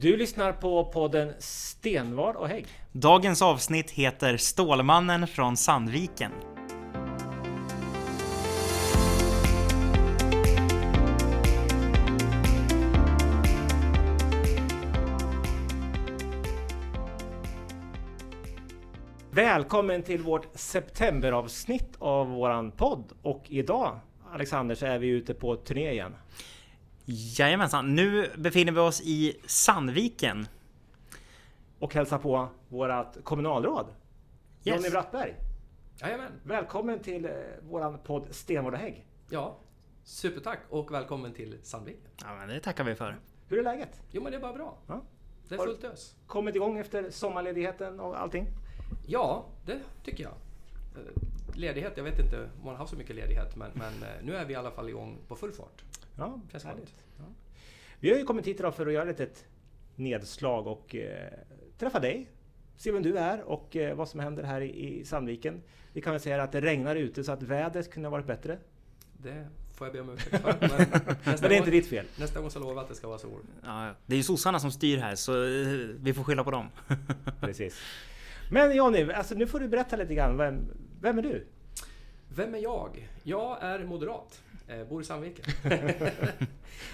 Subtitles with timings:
[0.00, 2.66] Du lyssnar på podden Stenvar och Hägg.
[2.92, 6.32] Dagens avsnitt heter Stålmannen från Sandviken.
[19.30, 23.12] Välkommen till vårt septemberavsnitt av våran podd.
[23.22, 24.00] Och idag,
[24.32, 26.14] Alexander, så är vi ute på turné igen.
[27.10, 30.46] Jajamensan, nu befinner vi oss i Sandviken.
[31.78, 33.86] Och hälsar på vårat kommunalråd.
[34.64, 34.76] Yes.
[34.76, 35.34] Jonny Brattberg.
[36.00, 36.32] Jajamän.
[36.44, 37.30] Välkommen till eh,
[37.62, 39.06] våran podd Stenvård och Hägg.
[39.30, 39.58] Ja,
[40.04, 42.10] supertack och välkommen till Sandviken.
[42.24, 43.18] Ja, men det tackar vi för.
[43.48, 44.02] Hur är läget?
[44.10, 44.78] Jo men det är bara bra.
[44.86, 45.02] Ja.
[45.48, 46.14] Det är Har- fullt ös.
[46.26, 48.46] Kommit igång efter sommarledigheten och allting?
[49.06, 50.32] Ja, det tycker jag.
[50.32, 54.08] Eh, Ledighet, jag vet inte om man har haft så mycket ledighet men, men eh,
[54.22, 55.82] nu är vi i alla fall igång på full fart.
[56.18, 56.94] Ja, härligt.
[57.18, 57.24] Ja.
[58.00, 59.44] Vi har ju kommit hit idag för att göra ett litet
[59.96, 61.32] nedslag och eh,
[61.78, 62.30] träffa dig.
[62.76, 65.62] Se vem du är och eh, vad som händer här i, i Sandviken.
[65.92, 68.58] Vi kan väl säga att det regnar ute så att vädret kunde ha varit bättre.
[69.12, 70.56] Det får jag be om ursäkt för.
[70.60, 70.70] Men
[71.24, 72.06] Men det är inte gång, ditt fel.
[72.18, 73.40] nästa gång så lovar jag att det ska vara sol.
[73.62, 75.68] Ja, det är ju sossarna som styr här så eh,
[76.00, 76.68] vi får skylla på dem.
[77.40, 77.80] Precis.
[78.50, 80.36] Men Jonny, alltså nu får du berätta lite grann.
[80.36, 80.68] Vem,
[81.00, 81.46] vem är du?
[82.28, 83.08] Vem är jag?
[83.22, 84.42] Jag är moderat.
[84.68, 85.44] Eh, bor i Sandviken.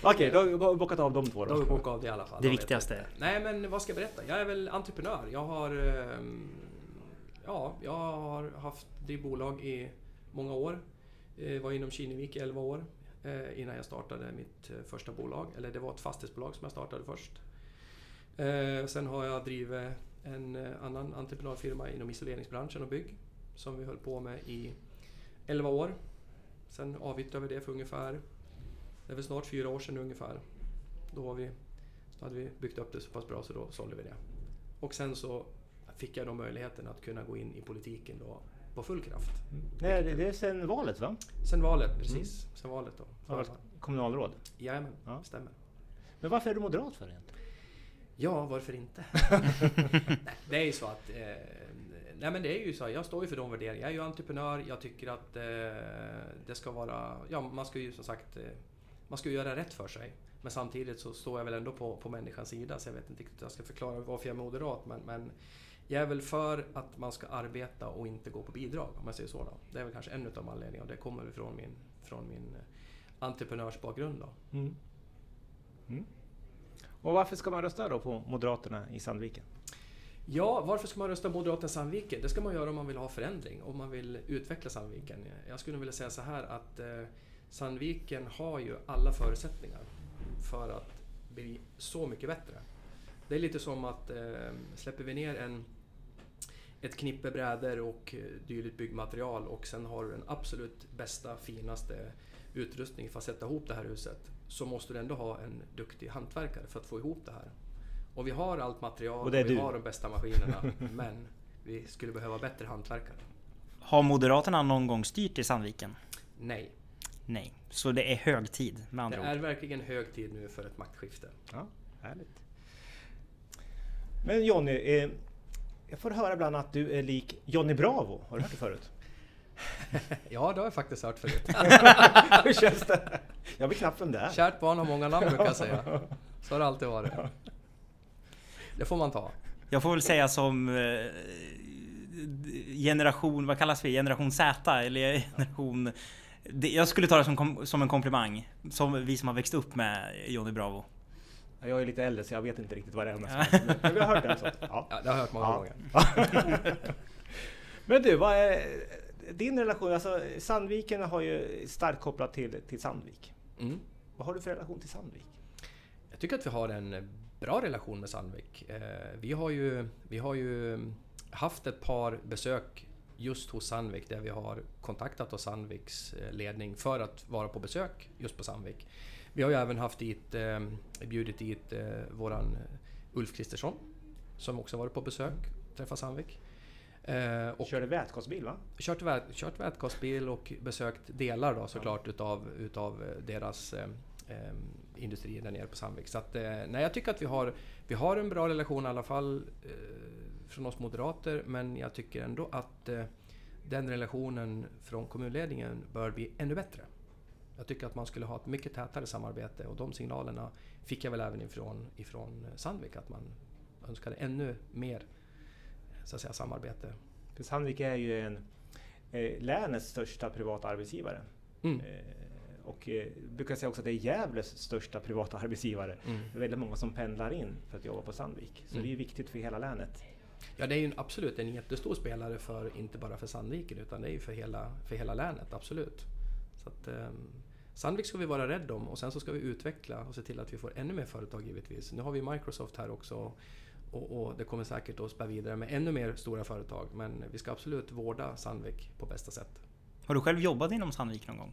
[0.03, 1.70] Okej, då har vi bockat av de två Då har vi då.
[1.70, 2.42] bokat av det i alla fall.
[2.42, 3.06] Det Jag viktigaste.
[3.19, 4.22] Nej men vad ska jag berätta?
[4.28, 5.28] Jag är väl entreprenör.
[5.33, 5.70] Jag har...
[5.77, 6.48] ehm,
[7.47, 9.91] Ja, jag har haft det bolag i
[10.33, 10.78] många år.
[11.39, 12.84] Eh, Var inom Kinnevik i 11 år
[13.25, 15.47] eh, innan jag startade mitt eh, första bolag.
[15.56, 17.33] Eller det var ett fastighetsbolag som jag startade först.
[18.92, 19.92] Sen har jag drivit
[20.25, 23.14] en annan entreprenörfirma inom isoleringsbranschen och bygg
[23.55, 24.72] som vi höll på med i
[25.47, 25.94] 11 år.
[26.77, 28.20] Sen avyttrade vi det för ungefär,
[29.06, 30.41] det är väl snart fyra år sedan ungefär.
[31.14, 31.50] Då, var vi,
[32.19, 34.14] då hade vi byggt upp det så pass bra så då sålde vi det.
[34.81, 35.47] Och sen så
[35.97, 38.41] fick jag då möjligheten att kunna gå in i politiken då
[38.75, 39.31] på full kraft.
[39.81, 41.16] Nej, det, det är sen valet va?
[41.50, 42.47] Sen valet, precis.
[42.54, 43.04] Sen valet då.
[43.27, 43.50] Har varit
[43.81, 44.31] kommunalråd.
[44.59, 45.22] Jajamän, Ja.
[45.25, 45.53] stämmer.
[46.21, 47.41] Men varför är du moderat för egentligen?
[48.16, 49.04] Ja, varför inte?
[50.25, 51.10] nej, det är ju så att...
[51.10, 51.73] Eh,
[52.14, 53.80] Eh, nej men det är ju så, jag står ju för de värderingarna.
[53.80, 55.42] Jag är ju entreprenör, jag tycker att eh,
[56.47, 57.16] det ska vara...
[57.28, 58.36] Ja, man ska ju som sagt...
[58.36, 58.42] Eh,
[59.08, 60.12] man ska ju göra rätt för sig.
[60.42, 63.22] Men samtidigt så står jag väl ändå på, på människans sida, så jag vet inte
[63.22, 64.86] riktigt hur jag ska förklara varför jag är moderat.
[64.86, 65.30] Men, men
[65.86, 69.14] jag är väl för att man ska arbeta och inte gå på bidrag, om jag
[69.14, 69.44] säger så.
[69.44, 69.53] Då.
[69.72, 71.70] Det är väl kanske en av anledningarna, och det kommer från min,
[72.03, 72.60] från min eh,
[73.19, 74.20] entreprenörsbakgrund.
[74.20, 74.58] Då.
[74.58, 74.76] Mm.
[75.88, 76.04] Mm.
[77.03, 79.44] Och varför ska man rösta då på Moderaterna i Sandviken?
[80.26, 82.22] Ja, varför ska man rösta Moderaterna Sandviken?
[82.22, 85.18] Det ska man göra om man vill ha förändring, om man vill utveckla Sandviken.
[85.48, 87.04] Jag skulle vilja säga så här att eh,
[87.50, 89.80] Sandviken har ju alla förutsättningar
[90.50, 90.94] för att
[91.34, 92.54] bli så mycket bättre.
[93.28, 95.64] Det är lite som att eh, släpper vi ner en,
[96.80, 102.12] ett knippe brädor och eh, dylikt byggmaterial och sen har du den absolut bästa, finaste
[102.54, 106.08] utrustning för att sätta ihop det här huset så måste du ändå ha en duktig
[106.08, 107.50] hantverkare för att få ihop det här.
[108.14, 109.60] Och vi har allt material Och det är vi du.
[109.60, 111.26] har de bästa maskinerna men
[111.64, 113.16] vi skulle behöva bättre hantverkare.
[113.80, 115.97] Har Moderaterna någon gång styrt i Sandviken?
[116.38, 116.70] Nej,
[117.26, 117.53] Nej.
[117.70, 119.26] Så det är hög tid med det andra ord.
[119.26, 121.28] är verkligen hög tid nu för ett maktskifte.
[121.53, 121.66] Ja,
[122.03, 122.41] härligt.
[124.26, 125.10] Men Jonny, eh,
[125.88, 128.20] jag får höra ibland att du är lik Johnny Bravo.
[128.28, 128.91] Har du hört det förut?
[130.28, 131.48] Ja, det har jag faktiskt hört förut.
[132.44, 133.20] Hur känns det?
[133.58, 134.30] Jag vet knappt vem det är.
[134.32, 136.00] Kärt barn har många namn brukar jag säga.
[136.42, 137.12] Så har det alltid varit.
[138.78, 139.30] Det får man ta.
[139.70, 141.06] Jag får väl säga som eh,
[142.76, 143.92] generation, vad kallas vi?
[143.92, 144.72] Generation Z?
[144.80, 145.90] Eller generation...
[146.50, 148.48] Det- Jag skulle ta det som, som en komplimang.
[148.70, 150.84] Som vi som har växt upp med Johnny Bravo.
[151.66, 153.18] Jag är lite äldre så jag vet inte riktigt vad det är.
[153.82, 154.36] Men vi har hört det.
[154.38, 154.46] Så.
[154.60, 154.86] Ja.
[154.91, 155.56] Ja, det har jag hört många Ja.
[155.56, 156.76] gånger.
[157.86, 158.62] Men du, vad är
[159.32, 159.92] din relation?
[159.92, 163.34] Alltså, Sandviken har ju starkt kopplat till, till Sandvik.
[163.60, 163.80] Mm.
[164.16, 165.26] Vad har du för relation till Sandvik?
[166.10, 167.08] Jag tycker att vi har en
[167.44, 168.65] bra relation med Sandvik.
[168.69, 168.81] Eh,
[169.21, 170.78] Vi har ju, vi har ju
[171.30, 172.86] haft ett par besök
[173.16, 177.60] just hos Sandvik där vi har kontaktat oss Sandviks eh, ledning för att vara på
[177.60, 178.86] besök just på Sandvik.
[179.33, 180.60] Vi har ju även haft dit, eh,
[181.07, 181.72] bjudit dit
[182.10, 182.57] våran
[183.13, 183.74] Ulf Kristersson
[184.39, 185.39] som också varit på besök
[185.71, 186.39] och träffat Sandvik.
[187.57, 188.57] Och körde vätgasbil va?
[188.78, 193.86] kört, vät, kört vätgasbil och besökt delar då såklart utav, utav eh, deras eh,
[195.04, 196.09] industrier där nere på Sandvik.
[196.09, 197.54] Så att, eh, nej, jag tycker att vi har,
[197.86, 199.71] vi har en bra relation i alla fall eh,
[200.48, 203.04] från oss moderater men jag tycker ändå att eh,
[203.68, 206.83] den relationen från kommunledningen bör bli ännu bättre.
[207.56, 210.51] Jag tycker att man skulle ha ett mycket tätare samarbete och de signalerna
[210.84, 213.22] fick jag väl även ifrån, ifrån Sandvik att man
[213.89, 215.03] önskade ännu mer
[216.04, 216.95] så att säga, samarbete.
[217.34, 218.36] För Sandvik är ju en,
[219.12, 221.21] eh, länets största privata arbetsgivare.
[221.62, 221.80] Mm.
[221.80, 222.23] Eh,
[222.65, 223.07] och eh,
[223.37, 225.97] brukar säga också att det är Gävles största privata arbetsgivare.
[226.07, 226.21] Mm.
[226.33, 228.65] Det är väldigt många som pendlar in för att jobba på Sandvik.
[228.66, 228.87] Så Mm.
[228.87, 230.03] det är viktigt för hela länet.
[230.57, 234.03] Ja, det är ju en- absolut en jättestor spelare för, inte bara för Sandviken, utan
[234.03, 236.03] det är ju för hela, för hela länet, absolut.
[236.63, 237.27] Så att, ehm,
[237.75, 240.41] Sandvik ska vi vara rädda om och sen så ska vi utveckla och se till
[240.41, 241.93] att vi får ännu mer företag givetvis.
[241.93, 243.33] Nu har vi Microsoft här också
[243.91, 246.89] och, och det kommer säkert att spä vidare med ännu mer stora företag.
[246.95, 249.61] Men vi ska absolut vårda Sandvik på bästa sätt.
[250.07, 251.53] Har du själv jobbat inom Sandvik någon gång?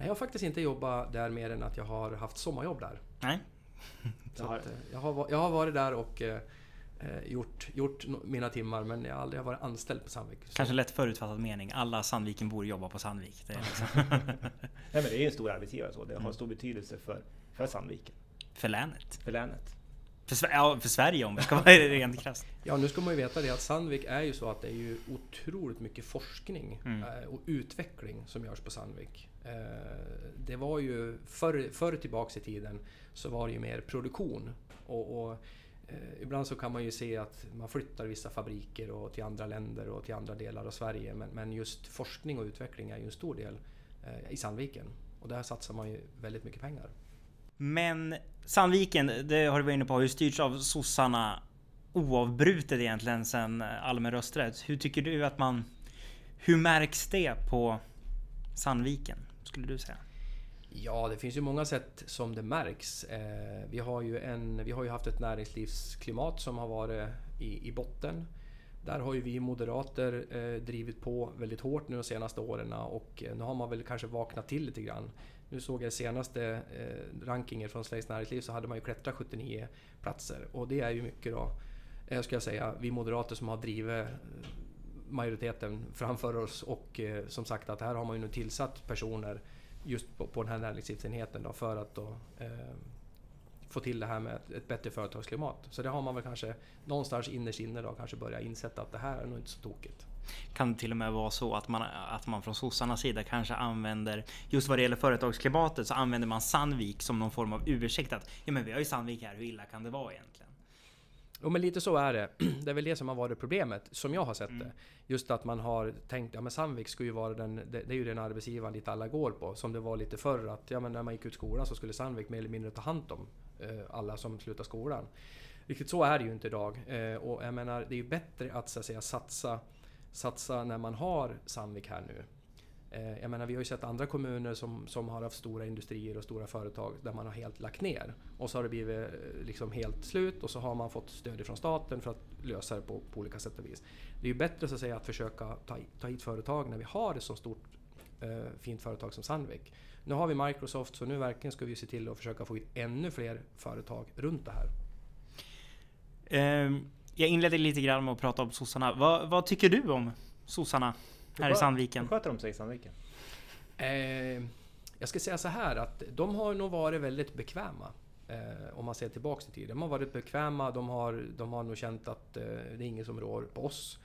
[0.00, 3.00] Nej, jag har faktiskt inte jobbat där mer än att jag har haft sommarjobb där.
[3.20, 3.38] Nej?
[4.34, 6.40] Så Jag har- att, eh, jag, har, jag har varit där och eh,
[7.00, 10.38] eh, gjort, gjort mina timmar men jag har aldrig varit anställd på Sandvik.
[10.44, 11.72] Så- Kanske lätt förutfattad mening.
[11.74, 13.44] Alla Sandvikenbor jobbar på Sandvik.
[13.46, 13.86] Det är liksom
[14.92, 16.32] Nej, men det är ju en stor arbetsgivare så det har Mm.
[16.32, 17.22] stor betydelse för,
[17.54, 18.14] för Sandviken,
[18.54, 19.14] för länet.
[19.24, 19.76] för länet.
[20.26, 22.46] För, ja, för Sverige om vi ska vara rent krasst.
[22.64, 24.74] Ja, nu ska man ju veta det att Sandvik är ju så att det är
[24.76, 27.02] ju otroligt mycket forskning Mm.
[27.02, 29.28] eh, och utveckling som görs på Sandvik.
[29.44, 29.52] Eh,
[30.46, 32.78] det var ju förr, förr tillbaks i tiden
[33.12, 34.50] så var det ju mer produktion
[34.86, 35.32] och, och
[35.88, 39.46] eh, ibland så kan man ju se att man flyttar vissa fabriker och till andra
[39.46, 41.14] länder och till andra delar av Sverige.
[41.14, 43.58] Men, men just forskning och utveckling är ju en stor del
[44.04, 44.86] eh, i Sandviken
[45.20, 46.90] och där satsar man ju väldigt mycket pengar.
[47.56, 48.14] Men
[48.44, 51.42] Sandviken, det har du varit inne på, har ju styrts av sossarna
[51.92, 54.60] oavbrutet egentligen sedan eh, allmän rösträtt.
[54.68, 55.64] Hur tycker du att man...
[56.38, 57.78] Hur märks det på
[58.56, 59.18] Sandviken?
[59.50, 59.98] Skulle du säga?
[60.68, 63.04] Ja, det finns ju många sätt som det märks.
[63.04, 67.08] Eh, vi, har ju en, vi har ju haft ett näringslivsklimat som har varit
[67.40, 68.26] i, i botten.
[68.84, 73.22] Där har ju vi moderater eh, drivit på väldigt hårt nu de senaste åren och
[73.26, 75.10] eh, nu har man väl kanske vaknat till lite grann.
[75.48, 79.68] Nu såg jag senaste eh, rankingen från Sveriges Näringsliv så hade man ju klättrat 79
[80.02, 81.52] platser och det är ju mycket då,
[82.08, 84.14] eh, ska jag säga, vi moderater som har drivit eh,
[85.10, 89.40] majoriteten framför oss och eh, som sagt att här har man ju nu tillsatt personer
[89.84, 92.48] just på, på den här näringslivsenheten då, för att då, eh,
[93.68, 95.56] få till det här med ett, ett bättre företagsklimat.
[95.70, 96.54] Så det har man väl kanske
[96.84, 100.06] någonstans innerst inne då kanske börjat insätta att det här är nog inte så tokigt.
[100.54, 103.54] Kan det till och med vara så att man, att man från sossarnas sida kanske
[103.54, 108.12] använder, just vad det gäller företagsklimatet, så använder man Sandvik som någon form av ursäkt
[108.12, 110.29] att ja men vi har ju Sandvik här, hur illa kan det vara egentligen?
[111.42, 112.28] Jo men lite så är det.
[112.64, 114.58] Det är väl det som har varit problemet, som jag har sett Mm.
[114.66, 114.72] det.
[115.06, 117.96] Just att man har tänkt, ja men Sandvik ska ju vara den, det, det är
[117.96, 119.54] ju den arbetsgivaren dit alla går på.
[119.54, 121.92] Som det var lite förr att, ja men när man gick ut skolan så skulle
[121.92, 123.26] Sandvik mer eller mindre ta hand om
[123.58, 125.06] eh, alla som slutar skolan.
[125.66, 126.80] Riktigt så är det ju inte idag.
[126.86, 129.60] Eh, och jag menar, det är ju bättre att så att säga satsa,
[130.12, 132.24] satsa när man har Sandvik här nu.
[132.90, 136.16] Eh, Jag menar, vi har ju sett andra kommuner som, som har haft stora industrier
[136.16, 138.14] och stora företag där man har helt lagt ner.
[138.38, 141.46] Och så har det blivit eh, liksom helt slut och så har man fått stöd
[141.46, 143.82] från staten för att lösa det på, på olika sätt och vis.
[144.20, 146.84] Det är ju bättre så att säga att försöka ta, ta hit företag när vi
[146.84, 147.62] har ett så stort
[148.20, 148.28] eh,
[148.60, 149.72] fint företag som Sandvik.
[150.04, 152.66] Nu har vi Microsoft så nu verkligen ska vi se till att försöka få hit
[152.74, 154.66] ännu fler företag runt det här.
[156.26, 158.92] Ehm, jag inledde lite grann med att prata om sossarna.
[158.94, 160.10] Vad, vad tycker du om
[160.46, 160.94] sossarna
[161.38, 162.02] här i Sandviken?
[162.02, 162.92] Hur sköter de sig i Sandviken?
[163.76, 163.88] Eh,
[164.98, 167.92] jag ska säga så här att de har nog varit väldigt bekväma.
[168.28, 169.68] Eh, om man ser tillbaks i tiden.
[169.68, 173.04] De har varit bekväma, de har, de har nog känt att eh, det är ingen
[173.04, 173.98] som rår på oss.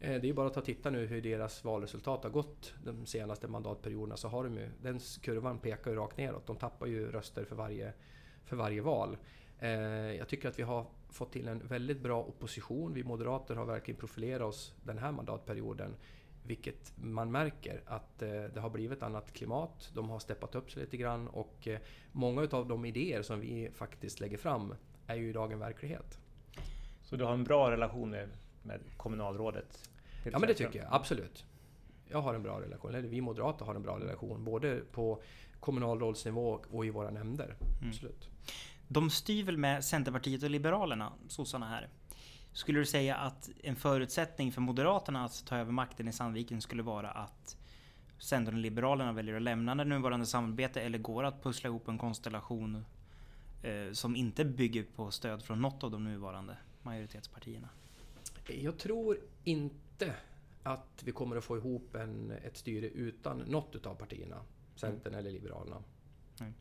[0.00, 3.06] Eh, det är ju bara att ta titta nu hur deras valresultat har gått de
[3.06, 6.46] senaste mandatperioderna så har de ju, den kurvan pekar ju rakt neråt.
[6.46, 7.92] De tappar ju röster för varje,
[8.44, 9.16] för varje val.
[9.58, 9.70] Eh,
[10.14, 12.94] jag tycker att vi har fått till en väldigt bra opposition.
[12.94, 15.94] Vi moderater har verkligen profilerat oss den här mandatperioden.
[16.46, 19.90] Vilket man märker att eh, det har blivit ett annat klimat.
[19.94, 21.78] De har steppat upp sig lite grann och eh,
[22.12, 24.74] många av de idéer som vi faktiskt lägger fram
[25.06, 26.20] är ju idag en verklighet.
[27.02, 28.28] Så du har en bra relation med,
[28.62, 29.90] med kommunalrådet?
[30.24, 31.44] Ja men det tycker jag, absolut.
[32.08, 35.22] Jag har en bra relation, eller vi moderater har en bra relation, både på
[35.60, 37.44] kommunalrådsnivå och i våra nämnder.
[37.44, 37.88] Mm.
[37.88, 38.28] Absolut.
[38.88, 41.88] De styr väl med Centerpartiet och Liberalerna, sossarna här.
[42.56, 46.82] Skulle du säga att en förutsättning för Moderaterna att ta över makten i Sandviken skulle
[46.82, 47.56] vara att
[48.18, 51.98] Centern och Liberalerna väljer att lämna det nuvarande samarbetet eller går att pussla ihop en
[51.98, 52.84] konstellation
[53.62, 57.68] eh, som inte bygger på stöd från något av de nuvarande majoritetspartierna?
[58.46, 60.14] Jag tror inte
[60.62, 64.36] att vi kommer att få ihop en, ett styre utan något utav partierna.
[64.76, 65.82] Centern eller Liberalerna.
[66.40, 66.52] Nej.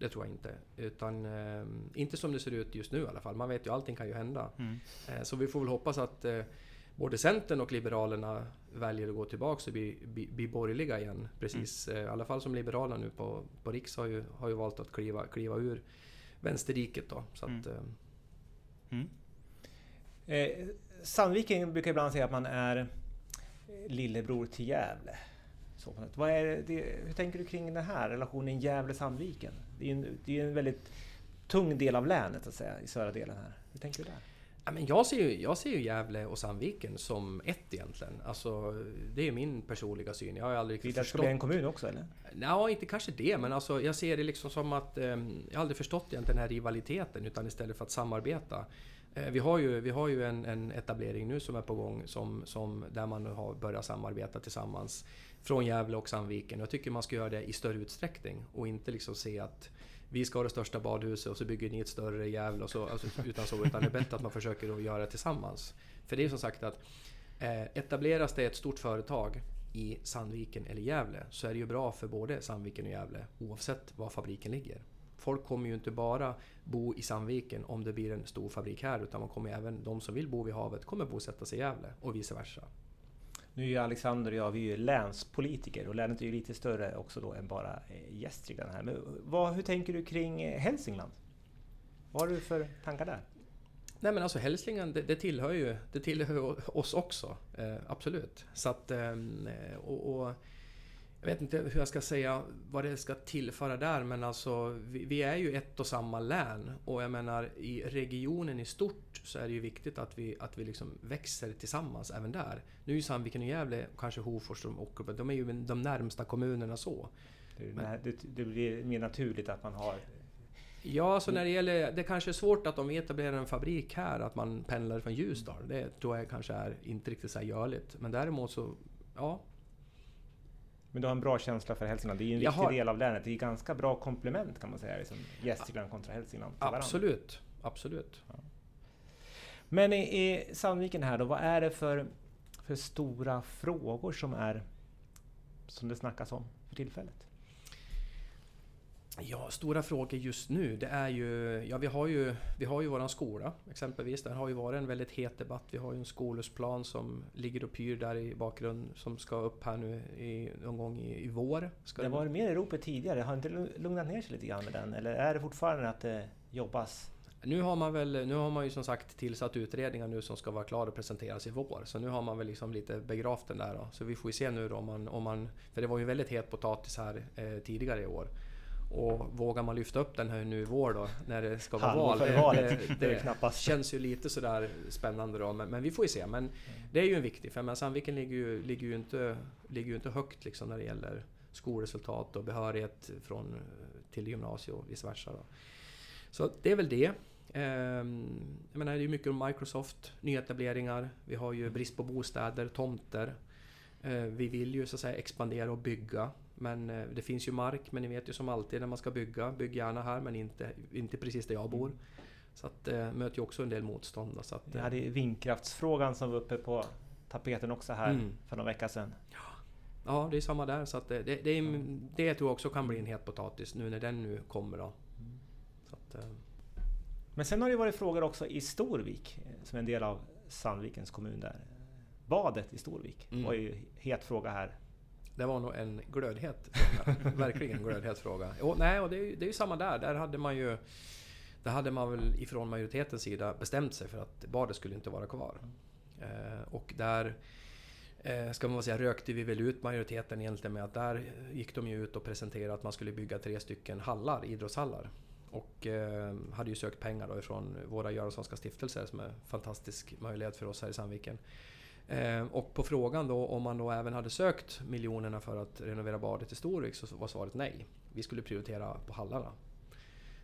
[0.00, 0.54] Det tror jag inte.
[0.76, 3.36] Utan eh, inte som det ser ut just nu i alla fall.
[3.36, 4.50] Man vet ju, allting kan ju hända.
[4.58, 4.80] Mm.
[5.08, 6.42] Eh, Så vi får väl hoppas att, eh,
[6.96, 11.28] både Centern och Liberalerna väljer att gå tillbaka och bli, bli, bli borgerliga igen.
[11.38, 12.04] Precis, mm.
[12.04, 14.92] i alla fall som Liberalerna nu på, på Riks har ju, har ju valt att
[14.92, 15.82] kliva, kliva ur
[16.40, 17.24] vänsterriket då.
[17.34, 17.94] Så att, mm.
[18.90, 19.08] Mm.
[20.26, 20.68] Eh,
[21.02, 22.88] Sandviken brukar ibland säga att man är
[23.88, 25.18] lillebror till Gävle.
[25.80, 26.74] Så, vad är det,
[27.06, 29.52] hur tänker du kring den här relationen Gävle-Sandviken?
[29.78, 30.92] Det är, en, det är en väldigt
[31.46, 33.52] tung del av länet, att säga, i södra delen här.
[33.72, 34.18] Hur tänker du där?
[34.64, 38.12] Ja, men jag, ser ju, jag ser ju Gävle och Sandviken som ett egentligen.
[38.24, 38.72] Alltså,
[39.14, 40.36] det är min personliga syn.
[40.36, 41.08] Jag har aldrig Vill förstått...
[41.08, 42.06] Ska bli en kommun också eller?
[42.40, 44.98] Ja, inte kanske det, men alltså, jag ser det liksom som att...
[44.98, 48.66] Eh, jag har aldrig förstått egentligen den här rivaliteten, utan istället för att samarbeta.
[49.14, 52.02] Eh, vi har ju, vi har ju en, en, etablering nu som är på gång
[52.06, 55.04] som, som, där man har börjat samarbeta tillsammans
[55.42, 56.60] från Gävle och Sandviken.
[56.60, 59.70] Jag tycker man ska göra det i större utsträckning och inte liksom se att
[60.08, 62.70] vi ska ha det största badhuset och så bygger ni ett större i Gävle och
[62.70, 63.64] så, alltså, utan så.
[63.64, 65.74] Utan det är bättre att man försöker att göra det tillsammans.
[66.06, 66.78] För det är som sagt att
[67.38, 69.40] eh, etableras det ett stort företag
[69.72, 73.98] i Sandviken eller Gävle så är det ju bra för både Sandviken och Gävle oavsett
[73.98, 74.82] var fabriken ligger.
[75.20, 76.34] Folk kommer ju inte bara
[76.64, 80.00] bo i Sandviken om det blir en stor fabrik här utan man kommer även, de
[80.00, 82.64] som vill bo vid havet kommer bosätta sig i Gävle och vice versa.
[83.54, 86.96] Nu är ju Alexander och jag vi är länspolitiker och länet är ju lite större
[86.96, 88.82] också då än bara eh, Gästrikland här.
[88.82, 91.12] Men vad, hur tänker du kring eh, Hälsingland?
[92.12, 93.20] Vad har du för tankar där?
[94.00, 97.36] Nej men alltså Hälsingland, det, det, tillhör ju det tillhör oss också.
[97.58, 98.44] Eh, absolut.
[98.54, 100.32] Så att, ehm, eh, och, och
[101.20, 105.04] jag vet inte hur jag ska säga vad det ska tillföra där men alltså vi,
[105.04, 109.38] vi, är ju ett och samma län och jag menar i regionen i stort så
[109.38, 112.62] är det ju viktigt att vi, att vi liksom växer tillsammans även där.
[112.84, 116.24] Nu är ju Sandviken och Gävle, kanske Hofors och Ockelbo, de är ju de närmsta
[116.24, 117.08] kommunerna så.
[117.56, 119.94] Det, men, det, det blir mer naturligt att man har
[120.82, 121.92] Ja, alltså när det gäller...
[121.92, 125.14] Det kanske är svårt att om vi etablerar en fabrik här, att man pendlar från
[125.14, 125.68] Ljusdal.
[125.68, 127.96] Det tror jag kanske är inte riktigt så görligt.
[127.98, 128.74] Men däremot så...
[129.16, 129.40] Ja,
[130.92, 132.20] men du har en bra känsla för Hälsingland.
[132.20, 132.72] Det är ju en jag viktig har...
[132.72, 133.24] del av länet.
[133.24, 134.98] Det är ganska bra komplement kan man säga.
[134.98, 136.54] Liksom Gästrikland kontra Hälsingland.
[136.58, 137.40] Absolut.
[137.62, 138.22] Absolut.
[138.28, 138.34] Ja.
[139.68, 142.06] Men i, i Sandviken här då, vad är det för,
[142.64, 144.62] för stora frågor som är
[145.66, 147.29] som det snackas om för tillfället?
[149.22, 151.62] Ja, stora frågor just nu, det är ju...
[151.68, 154.22] Ja, vi har ju, vi har ju våran skola exempelvis.
[154.22, 155.62] Där har ju varit en väldigt het debatt.
[155.70, 159.64] Vi har ju en skolhusplan som ligger och pyr där i bakgrunden som ska upp
[159.64, 161.70] här nu i, någon gång i, i vår.
[161.84, 163.20] Ska det var mer i ropet tidigare.
[163.20, 164.94] Har inte lugnat ner sig lite grann med den?
[164.94, 167.10] Eller är det fortfarande att det jobbas?
[167.42, 170.50] Nu har man väl, nu har man ju som sagt tillsatt utredningar nu som ska
[170.50, 171.82] vara klara och presenteras i vår.
[171.84, 173.88] Så nu har man väl liksom lite begravt den där då.
[173.92, 175.48] Så vi får ju se nu då om man, om man...
[175.72, 178.28] För det var ju väldigt het potatis här eh, tidigare i år.
[178.90, 181.94] Och vågar man lyfta upp den här nu i vår då, när det ska vara
[181.94, 182.18] val?
[182.18, 186.26] Det, det, det, känns ju lite sådär spännande då, men, men, vi får ju se.
[186.26, 186.50] Men
[186.92, 189.36] det är ju en viktig, för Sandviken ligger ju, ligger ju, inte,
[189.68, 193.54] ligger ju inte högt liksom när det gäller skolresultat och behörighet från,
[194.10, 195.32] till gymnasiet och vice versa.
[195.32, 195.44] Då.
[196.30, 197.12] Så det är väl det.
[197.52, 198.28] Ehm,
[198.72, 202.68] jag menar, det är ju mycket om Microsoft, nyetableringar, vi har ju brist på bostäder,
[202.68, 203.34] tomter.
[204.02, 206.30] Ehm, vi vill ju så att säga expandera och bygga.
[206.60, 209.10] Men eh, det finns ju mark, men ni vet ju som alltid när man ska
[209.10, 211.86] bygga, bygg gärna här men inte, inte precis där jag bor.
[211.86, 211.98] Mm.
[212.54, 214.38] Så att det eh, möter ju också en del motstånd.
[214.42, 216.84] Så att, Vi hade vindkraftsfrågan som var uppe på
[217.28, 218.32] tapeten också här mm.
[218.46, 219.14] för några veckor sedan.
[220.06, 220.84] Ja, det är samma där.
[220.84, 222.08] Så att det, det, det, mm.
[222.16, 224.78] det tror jag också kan bli en het potatis nu när den nu kommer.
[224.78, 224.84] Då.
[225.18, 225.40] Mm.
[225.90, 226.30] Att, eh.
[227.34, 231.10] Men sen har det varit frågor också i Storvik, som är en del av Sandvikens
[231.10, 231.56] kommun där.
[232.26, 233.44] Badet i Storvik mm.
[233.44, 234.74] var ju het fråga här
[235.40, 237.18] det var nog en glödhet fråga.
[237.36, 238.54] Verkligen en glödhet fråga.
[238.60, 239.98] Och, nej, och det, är, det är ju samma där.
[239.98, 240.76] Där hade man ju...
[241.62, 245.26] Där hade man väl ifrån majoritetens sida bestämt sig för att badet skulle inte vara
[245.26, 245.58] kvar.
[246.20, 247.36] Eh, och där
[248.22, 251.88] eh, ska man säga, rökte vi väl ut majoriteten egentligen med att där gick de
[251.88, 255.10] ju ut och presenterade att man skulle bygga tre stycken hallar, idrottshallar.
[255.50, 260.14] Och eh, hade ju sökt pengar då ifrån våra Göranssonska stiftelser som är en fantastisk
[260.18, 261.38] möjlighet för oss här i Sandviken.
[262.10, 266.18] Eh, och på frågan då om man då även hade sökt miljonerna för att renovera
[266.18, 267.86] badet i Storvik så var svaret nej.
[268.12, 269.52] Vi skulle prioritera på hallarna.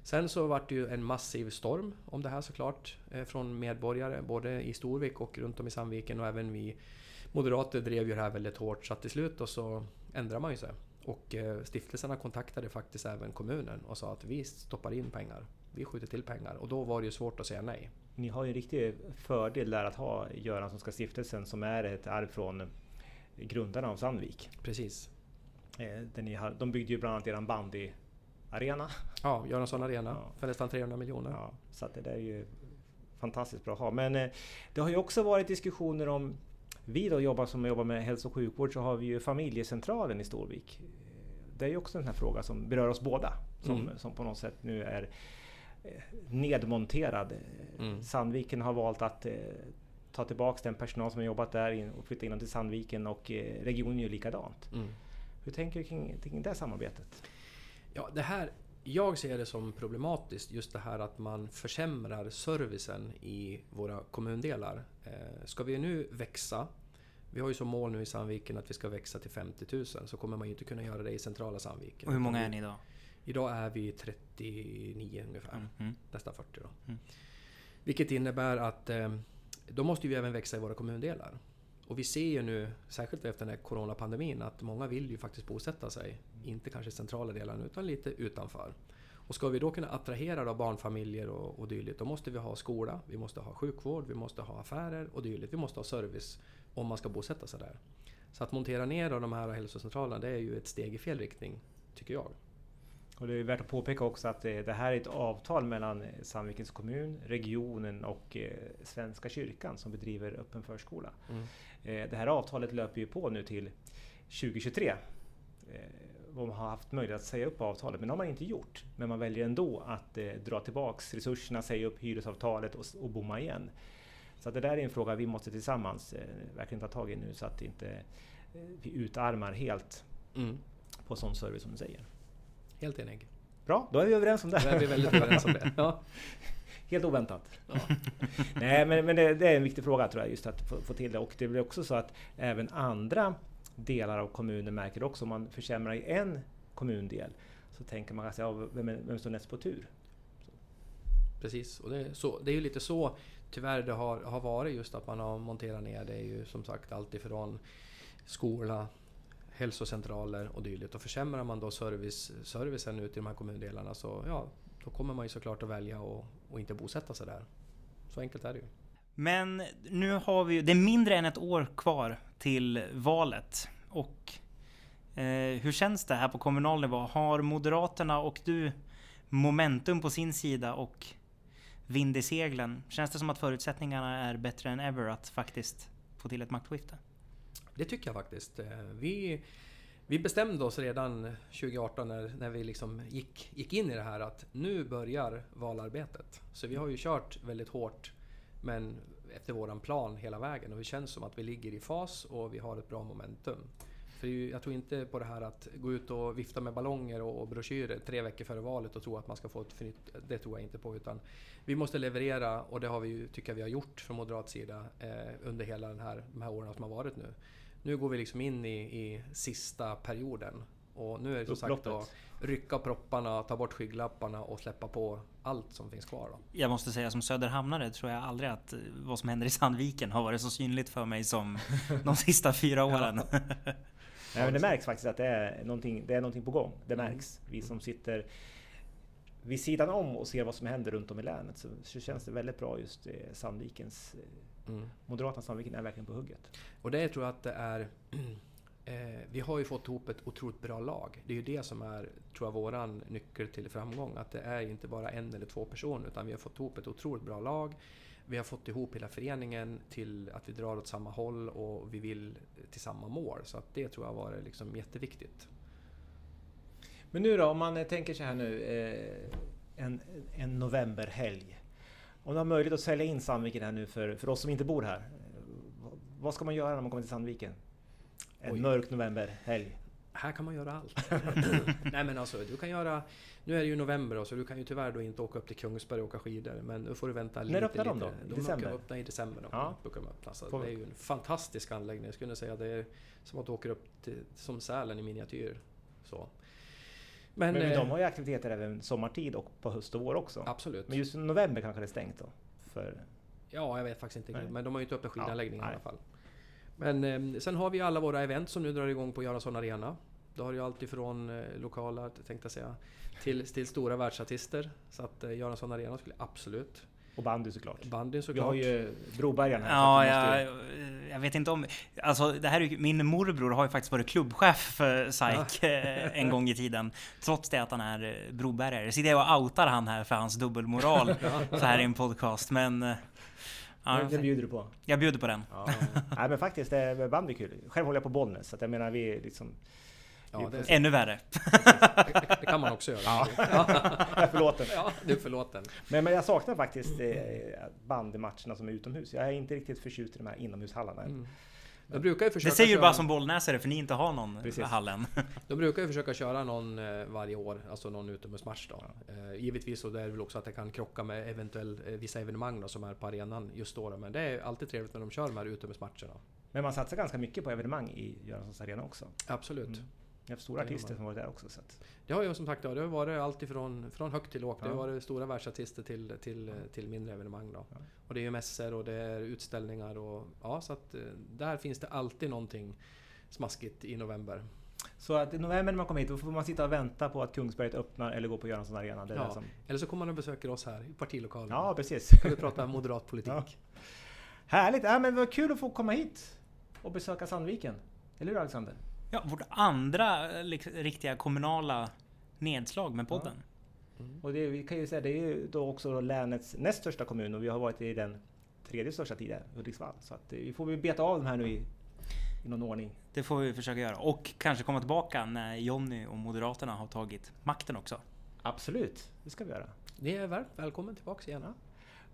[0.02, 4.23] Sen så vart det ju en massiv storm om det här såklart eh, från medborgare
[4.23, 6.76] både i Storvik och runt om i Sandviken och även vi
[7.32, 10.50] moderater drev ju det här väldigt hårt så att till slut då så ändrade man
[10.50, 10.70] ju sig.
[11.07, 15.47] Och eh, stiftelserna kontaktade faktiskt även kommunen och sa att vi stoppar in pengar.
[15.73, 18.45] Vi skjuter till pengar och då var det ju svårt att säga nej ni har
[18.45, 22.71] ju en riktig fördel där att ha Göranssonska stiftelsen som är ett arv från
[23.37, 24.51] grundarna av Sandvik.
[24.63, 25.11] Precis.
[25.79, 28.91] Eh, där ni har, de byggde ju bland annat eran bandyarena.
[29.23, 30.33] Ja, Göransson Arena ja.
[30.39, 31.31] för nästan 300 miljoner.
[31.31, 32.47] Ja, så det där är ju
[33.19, 33.91] fantastiskt bra att ha.
[33.91, 34.31] Men eh,
[34.75, 36.37] det har ju också varit diskussioner om
[36.88, 40.25] vi då jobbar som jobbar med hälso och sjukvård så har vi ju familjecentralen i
[40.25, 40.81] Storvik.
[41.59, 43.33] Det är ju också en här fråga som berör oss båda.
[43.62, 43.99] Som, Mm.
[43.99, 45.09] som på något sätt nu är
[45.85, 45.90] eh,
[46.31, 47.33] nedmonterad.
[47.78, 48.02] Mm.
[48.02, 49.33] Sandviken har valt att eh,
[50.12, 53.07] ta tillbaks den personal som har jobbat där in och flytta in dem till Sandviken
[53.07, 54.73] och eh, regionen gör likadant.
[54.73, 54.88] Mm.
[55.45, 57.23] Hur tänker du kring, kring det samarbetet?
[57.95, 58.50] Ja, det här,
[58.88, 64.85] jag ser det som problematiskt just det här att man försämrar servicen i våra kommundelar.
[65.05, 66.69] Eh, ska vi nu växa,
[67.31, 69.87] vi har ju som mål nu i Sandviken att vi ska växa till 50 000,
[69.87, 72.09] så kommer man ju inte kunna göra det i centrala Sandviken.
[72.09, 72.75] Och hur många är ni idag?
[73.25, 75.95] Idag är vi 39 ungefär, Mm.
[76.12, 76.69] Nästan 40 då.
[76.87, 76.99] Mm.
[77.85, 79.19] Vilket innebär att eh,
[79.69, 81.38] då måste vi även växa i våra kommundelar.
[81.87, 85.47] Och vi ser ju nu, särskilt efter den här coronapandemin, att många vill ju faktiskt
[85.47, 88.75] bosätta sig, inte kanske i centrala delarna, utan lite utanför.
[89.28, 92.57] Och ska vi då kunna attrahera då barnfamiljer och, och dylikt, då måste vi ha
[92.57, 95.52] skola, vi måste ha sjukvård, vi måste ha affärer och dylikt.
[95.52, 96.38] Vi måste ha service
[96.75, 97.78] om man ska bosätta sig där.
[98.33, 101.19] Så att montera ner då de här hälsocentralerna, det är ju ett steg i fel
[101.19, 101.61] riktning,
[101.95, 102.31] tycker jag.
[103.18, 106.02] Och det är värt att påpeka också att eh, det här är ett avtal mellan
[106.02, 111.11] eh, Sandvikens kommun, regionen och eh, Svenska kyrkan som bedriver öppen förskola.
[111.30, 111.46] Mm.
[112.11, 113.70] Det här avtalet löper ju på nu till
[114.40, 114.88] 2023.
[114.88, 114.96] Eh,
[116.35, 118.85] De har haft möjlighet att säga upp avtalet, men det har man inte gjort.
[118.96, 123.70] Men man väljer ändå att dra tillbaks resurserna, säga upp hyresavtalet och, bomma igen.
[124.38, 126.14] Så att det där är en fråga vi måste tillsammans
[126.56, 128.02] verkligen ta tag i nu så att inte
[128.82, 130.04] vi utarmar helt
[130.35, 130.58] Mm.
[131.06, 132.04] på sån service som du säger.
[132.80, 133.26] Helt enig.
[133.66, 134.61] Bra, då är vi överens om det.
[134.64, 135.73] Då är vi väldigt överens om det.
[135.76, 136.00] Ja.
[136.88, 137.42] Helt oväntat.
[137.66, 137.75] Ja.
[138.54, 140.95] Nej, men, men det, det är en viktig fråga tror jag, just att få, få
[140.95, 141.18] till det.
[141.18, 143.35] Och det blir också så att även andra
[143.76, 146.40] delar av kommunen märker också, om man försämrar i en
[146.75, 147.30] kommundel,
[147.73, 149.88] så tänker man att ja, vem, vem står näst på tur?
[151.40, 153.16] Precis, och det är, så, det är ju lite så
[153.50, 156.04] tyvärr det har, har varit just att man har monterat ner.
[156.04, 157.59] Det är ju som sagt allt ifrån
[158.26, 158.88] skola,
[159.57, 160.95] hälsocentraler och dylikt.
[160.95, 164.49] Och försämrar man då service, servicen ute i de här kommundelarna så ja,
[164.85, 167.45] då kommer man ju såklart att välja att och inte bosätta sig där.
[168.11, 168.65] Så enkelt är det ju.
[169.15, 173.69] Men nu har vi ju, det är mindre än ett år kvar till valet.
[173.88, 174.33] Och
[175.14, 176.99] eh, hur känns det här på kommunal nivå?
[176.99, 178.73] Har Moderaterna och du
[179.29, 181.07] momentum på sin sida och
[181.87, 182.83] vind i seglen?
[182.88, 186.99] Känns det som att förutsättningarna är bättre än ever att faktiskt få till ett maktskifte?
[187.77, 188.59] Det tycker jag faktiskt.
[188.59, 189.43] Eh, vi,
[190.07, 194.21] vi bestämde oss redan 2018 när, när vi liksom gick, gick in i det här
[194.21, 196.41] att nu börjar valarbetet.
[196.53, 198.12] Så vi har ju kört väldigt hårt
[198.62, 198.97] men
[199.35, 202.55] efter våran plan hela vägen och det känns som att vi ligger i fas och
[202.55, 203.59] vi har ett bra momentum.
[204.21, 207.41] För jag tror inte på det här att gå ut och vifta med ballonger och,
[207.41, 210.15] och broschyrer tre veckor före valet och tro att man ska få ett förnytt...
[210.29, 211.21] Det tror jag inte på utan
[211.65, 214.51] vi måste leverera och det har vi ju, tycker jag vi har gjort från moderat
[214.51, 217.35] sida eh, under hela den här, de här åren som har varit nu.
[217.87, 220.62] Nu går vi liksom in i, i sista perioden
[220.94, 225.20] och nu är det som sagt att rycka propparna, ta bort skygglapparna och släppa på
[225.42, 226.29] allt som finns kvar.
[226.33, 226.38] Då.
[226.53, 230.12] Jag måste säga som söderhamnare tror jag aldrig att eh, vad som händer i Sandviken
[230.12, 231.59] har varit så synligt för mig som
[232.05, 233.20] de sista fyra åren.
[233.33, 236.72] Nej, men det märks faktiskt att det är någonting, det är någonting på gång.
[236.87, 237.07] Det Mm.
[237.07, 237.40] märks.
[237.51, 238.27] Vi som sitter
[239.42, 242.25] vid sidan om och ser vad som händer runt om i länet så, så känns
[242.25, 244.14] det väldigt bra just eh, Sandvikens...
[244.68, 244.88] Mm.
[245.07, 246.50] Moderaterna Sandviken är verkligen på hugget.
[246.83, 247.88] Och det tror jag att det är...
[248.88, 251.22] Eh, vi har ju fått ihop ett otroligt bra lag.
[251.26, 254.16] Det är ju det som är, tror jag, våran nyckel till framgång.
[254.16, 256.87] Att det är inte bara en eller två personer, utan vi har fått ihop ett
[256.87, 257.74] otroligt bra lag.
[258.26, 261.98] Vi har fått ihop hela föreningen till att vi drar åt samma håll och vi
[261.98, 262.35] vill
[262.70, 263.40] till samma mål.
[263.44, 265.48] Så att det tror jag var liksom jätteviktigt.
[267.11, 270.00] Men nu då, om man tänker så här nu, eh, en,
[270.35, 271.59] en novemberhelg.
[272.27, 274.65] Om du har möjlighet att sälja in Sandviken här nu för, för oss som inte
[274.65, 275.09] bor här.
[276.21, 277.53] vad- ska man göra när man kommer till Sandviken?
[278.41, 278.61] En Oj.
[278.61, 279.79] mörk novemberhelg.
[280.12, 281.11] Här kan man göra allt.
[281.93, 283.03] Nej men alltså, du kan göra...
[283.45, 285.57] Nu är det ju november så du kan ju tyvärr då inte åka upp till
[285.57, 286.61] Kungsberg och åka skidor.
[286.62, 287.59] Men nu får du vänta lite.
[287.61, 288.07] öppnar de då?
[288.07, 288.57] I De december?
[288.57, 289.43] brukar öppna i december.
[289.43, 289.77] Då, Ja.
[289.83, 290.35] brukar de öppna.
[290.35, 292.05] Så det är ju en fantastisk anläggning.
[292.07, 292.85] Jag skulle säga det är
[293.25, 295.59] som att du åker upp till, som Sälen i miniatyr.
[296.05, 296.29] Så.
[297.38, 300.44] Men, Men, eh, de har ju aktiviteter även sommartid och på höst och vår också.
[300.46, 300.88] Absolut.
[300.88, 302.27] Men just i november kanske det är stängt då?
[302.72, 302.94] För,
[303.51, 304.42] Ja, jag vet faktiskt inte.
[304.42, 304.51] Nej.
[304.51, 305.99] Men de har ju inte öppnat skidanläggningen Ja, i alla fall.
[306.77, 309.96] Men eh, sen har vi alla våra event som nu drar igång på Göransson Arena.
[310.35, 312.75] Då har du allt ifrån eh, lokala, tänkte jag säga,
[313.22, 314.70] till, till stora världsartister.
[314.90, 316.83] Så att eh, Göransson Arena skulle absolut...
[317.16, 317.85] och bandy såklart.
[317.85, 318.55] Bandyn Vi har såklart.
[318.57, 319.70] ju Brobergaren här.
[319.70, 320.66] Ja, jag, måste
[321.11, 321.66] jag vet inte om...
[322.02, 326.31] Alltså det här är min morbror har ju faktiskt varit klubbchef för SAIK eh, en
[326.31, 326.90] gång i tiden.
[327.20, 328.92] Trots det att han är eh, brobergare.
[328.92, 331.14] Sitter jag och outar han här för hans dubbelmoral
[331.50, 332.50] så här i en podcast.
[332.50, 332.94] Men eh,
[333.85, 334.66] Ja, det, det bjuder du på.
[334.85, 335.42] Jag bjuder på den.
[335.50, 335.66] Ja.
[336.16, 337.50] Nej men faktiskt, det är bandy kul.
[337.68, 339.55] Själv håller jag på Bollnäs, så att jag menar vi liksom...
[340.42, 341.20] Ja, det, Ännu värre.
[341.33, 343.01] det, det kan man också göra.
[343.05, 343.29] Ja.
[343.37, 343.49] Jag
[344.22, 344.66] är förlåten.
[344.75, 345.64] Ja, du är förlåten.
[345.88, 347.16] Men, men jag saknar faktiskt eh,
[347.87, 349.14] bandymatcherna som är utomhus.
[349.14, 351.03] Jag är inte riktigt förtjust i de här inomhushallarna.
[351.03, 351.27] Mm.
[351.88, 354.12] De brukar ju försöka Det säger ju köra, bara som bollnäsare för ni inte har
[354.12, 354.64] någon Precis.
[354.64, 355.07] hall än.
[355.49, 358.85] De brukar ju försöka köra någon eh, varje år, alltså någon utomhusmatch då.
[359.09, 362.20] Eh, givetvis så det är väl också att det kan krocka med eventuell, eh, vissa
[362.20, 363.90] evenemang då, som är på arenan just då.
[363.90, 363.96] då.
[363.96, 366.14] Men det är alltid trevligt när de kör de här utomhusmatcherna.
[366.53, 369.09] Men man satsar ganska mycket på evenemang i Göranssons arena också.
[369.27, 369.66] Absolut.
[369.66, 369.88] Mm.
[370.27, 371.49] Jag har stora Det artister som varit där också.
[371.49, 374.33] Så att, Det har ju som sagt ja, det har varit allt ifrån från högt
[374.33, 374.61] till lågt.
[374.61, 374.77] Det har Ja.
[374.79, 377.67] varit stora världsartister till, till, till mindre evenemang då.
[377.71, 377.77] Ja.
[378.09, 381.01] Och det är ju mässor och det är utställningar och ja, så att eh,
[381.37, 382.75] där finns det alltid någonting
[383.31, 384.45] smaskigt i november.
[384.99, 387.23] så att i november när man kommer hit, då får man sitta och vänta på
[387.23, 389.05] att Kungsberget öppnar eller gå på Göranssons arena.
[389.07, 389.27] Det är Ja.
[389.27, 391.51] det som, Eller så kommer man och besöker oss här i partilokalen.
[391.51, 392.11] ja, precis.
[392.11, 393.33] kan vi prata moderat politik.
[393.33, 393.45] Ja.
[394.47, 394.85] Härligt!
[394.85, 396.39] Ja, men vad kul att få komma hit
[396.83, 397.75] och besöka Sandviken.
[398.19, 398.75] Eller hur Alexander?
[399.11, 401.90] Ja, vårt andra eh, liksom, riktiga kommunala
[402.38, 403.42] nedslag med podden.
[404.01, 404.21] Mm.
[404.23, 407.05] Och det, vi kan ju säga, det är ju då också då länets näst största
[407.05, 408.16] kommun och vi har varit i den
[408.69, 409.95] tredje största tidigare, Hudiksvall.
[410.01, 411.62] Så att eh, vi får väl beta av de här nu i,
[412.45, 412.90] i någon ordning.
[413.14, 413.97] Det får vi försöka göra.
[413.97, 418.01] Och kanske komma tillbaka när Jonny och Moderaterna har tagit makten också.
[418.42, 419.66] Absolut, det ska vi göra.
[419.97, 421.42] Ni är varmt välkommen tillbaks igen.
[421.45, 421.53] Ja.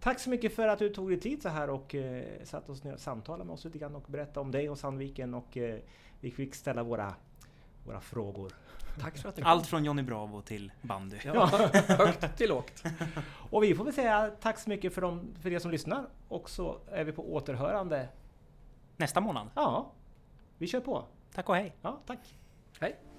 [0.03, 2.85] Tack så mycket för att du tog dig tid så här och eh, satt oss
[2.85, 5.79] ner och samtalade med oss lite grann och berättade om dig och Sandviken och eh,
[6.21, 7.15] vi fick ställa våra,
[7.87, 8.53] våra frågor.
[9.01, 9.45] Tack för att kom.
[9.45, 11.19] Allt från Johnny Bravo till bandy.
[11.25, 11.47] Ja,
[11.89, 12.83] högt till lågt.
[13.51, 16.51] Och vi får väl säga tack så mycket för, de, för er som lyssnar och
[16.51, 18.09] så är vi på återhörande.
[18.97, 19.49] Nästa månad.
[19.55, 19.93] Ja,
[20.59, 21.05] vi kör på.
[21.35, 21.77] Tack och hej!
[21.83, 22.37] Ja, tack.
[22.81, 23.12] Hej!